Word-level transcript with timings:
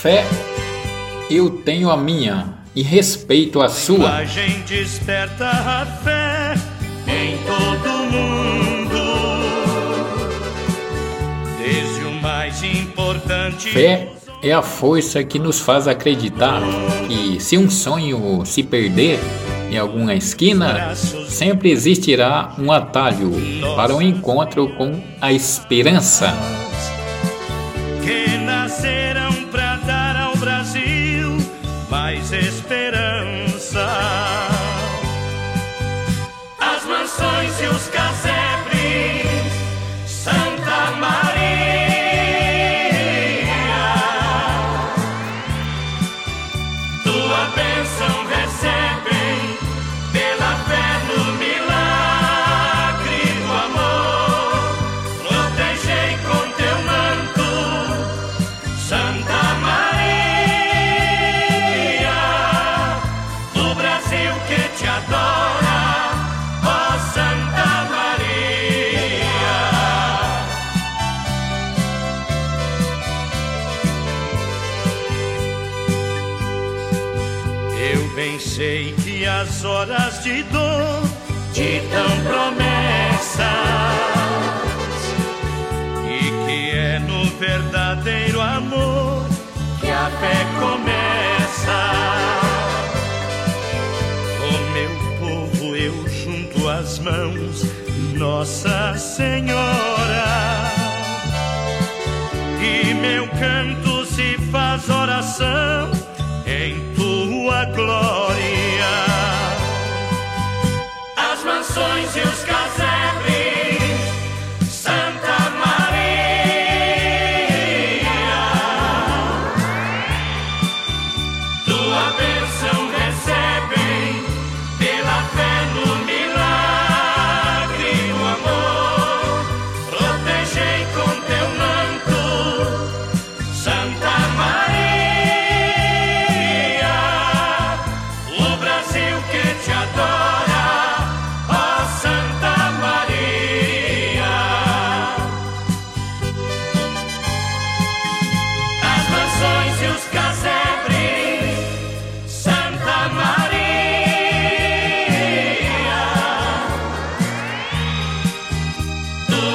Fé, 0.00 0.24
eu 1.28 1.50
tenho 1.50 1.90
a 1.90 1.96
minha 1.96 2.54
e 2.72 2.82
respeito 2.82 3.60
a 3.60 3.68
sua. 3.68 4.18
A 4.18 4.24
gente 4.24 4.72
desperta 4.72 5.44
a 5.44 5.84
fé 6.04 6.54
em 7.08 7.36
todo 7.38 7.88
mundo. 8.04 8.96
Desde 11.58 12.04
o 12.04 12.12
mais 12.22 12.62
importante. 12.62 13.70
Fé 13.70 14.12
é 14.40 14.52
a 14.52 14.62
força 14.62 15.24
que 15.24 15.40
nos 15.40 15.58
faz 15.58 15.88
acreditar 15.88 16.62
que 17.08 17.40
se 17.40 17.58
um 17.58 17.68
sonho 17.68 18.44
se 18.46 18.62
perder 18.62 19.18
em 19.68 19.78
alguma 19.78 20.14
esquina, 20.14 20.94
sempre 20.94 21.72
existirá 21.72 22.54
um 22.56 22.70
atalho 22.70 23.32
para 23.74 23.92
o 23.96 24.00
encontro 24.00 24.68
com 24.76 25.02
a 25.20 25.32
esperança. 25.32 26.67
Esperança. 32.78 33.86
As 36.60 36.84
mansões 36.84 37.60
e 37.60 37.66
os 37.66 37.88
bem 78.28 78.38
sei 78.38 78.92
que 79.02 79.24
as 79.24 79.64
horas 79.64 80.22
de 80.22 80.42
dor 80.44 81.02
te 81.54 81.80
dão 81.90 82.10
promessas 82.24 83.40
e 86.04 86.46
que 86.46 86.70
é 86.76 86.98
no 86.98 87.24
verdadeiro 87.38 88.40
amor 88.40 89.24
que 89.80 89.88
a 89.88 90.10
fé 90.20 90.46
começa. 90.60 91.80
Com 94.40 94.58
meu 94.74 94.92
povo 95.20 95.76
eu 95.76 96.08
junto 96.08 96.68
as 96.68 96.98
mãos, 96.98 97.64
Nossa 98.14 98.94
Senhora. 98.98 100.68
E 102.60 102.92
meu 102.92 103.26
canto 103.28 104.04
se 104.04 104.36
faz 104.52 104.88
oração 104.90 105.90
em 106.46 106.94
tua 106.94 107.64
glória. 107.66 108.07
Mansões 112.08 112.16
e 112.16 112.20
os 112.20 112.44
casebres, 112.44 114.00
Santa 114.70 115.50
Maria. 115.50 115.98
Tua 121.64 122.12
bênção 122.16 122.90
recebem 122.90 124.24
pela 124.78 125.22
fé 125.34 125.56
no 125.74 125.86
milagre 126.04 127.92
do 128.08 128.18
amor. 128.36 129.44
Protegei 129.90 130.80
com 130.94 131.10
teu 131.26 131.46
manto, 131.58 132.22
Santa 133.52 134.16
Maria, 134.36 134.88
o 138.38 138.56
Brasil 138.56 139.16
que 139.30 139.42
te 139.64 139.72
adora, 139.72 140.17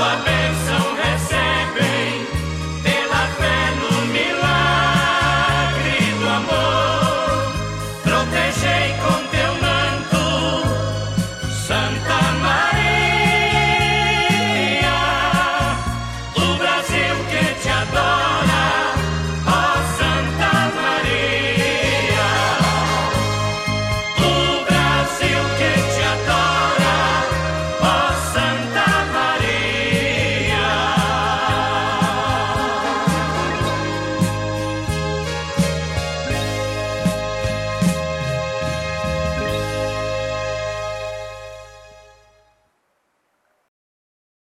sua. 0.04 0.63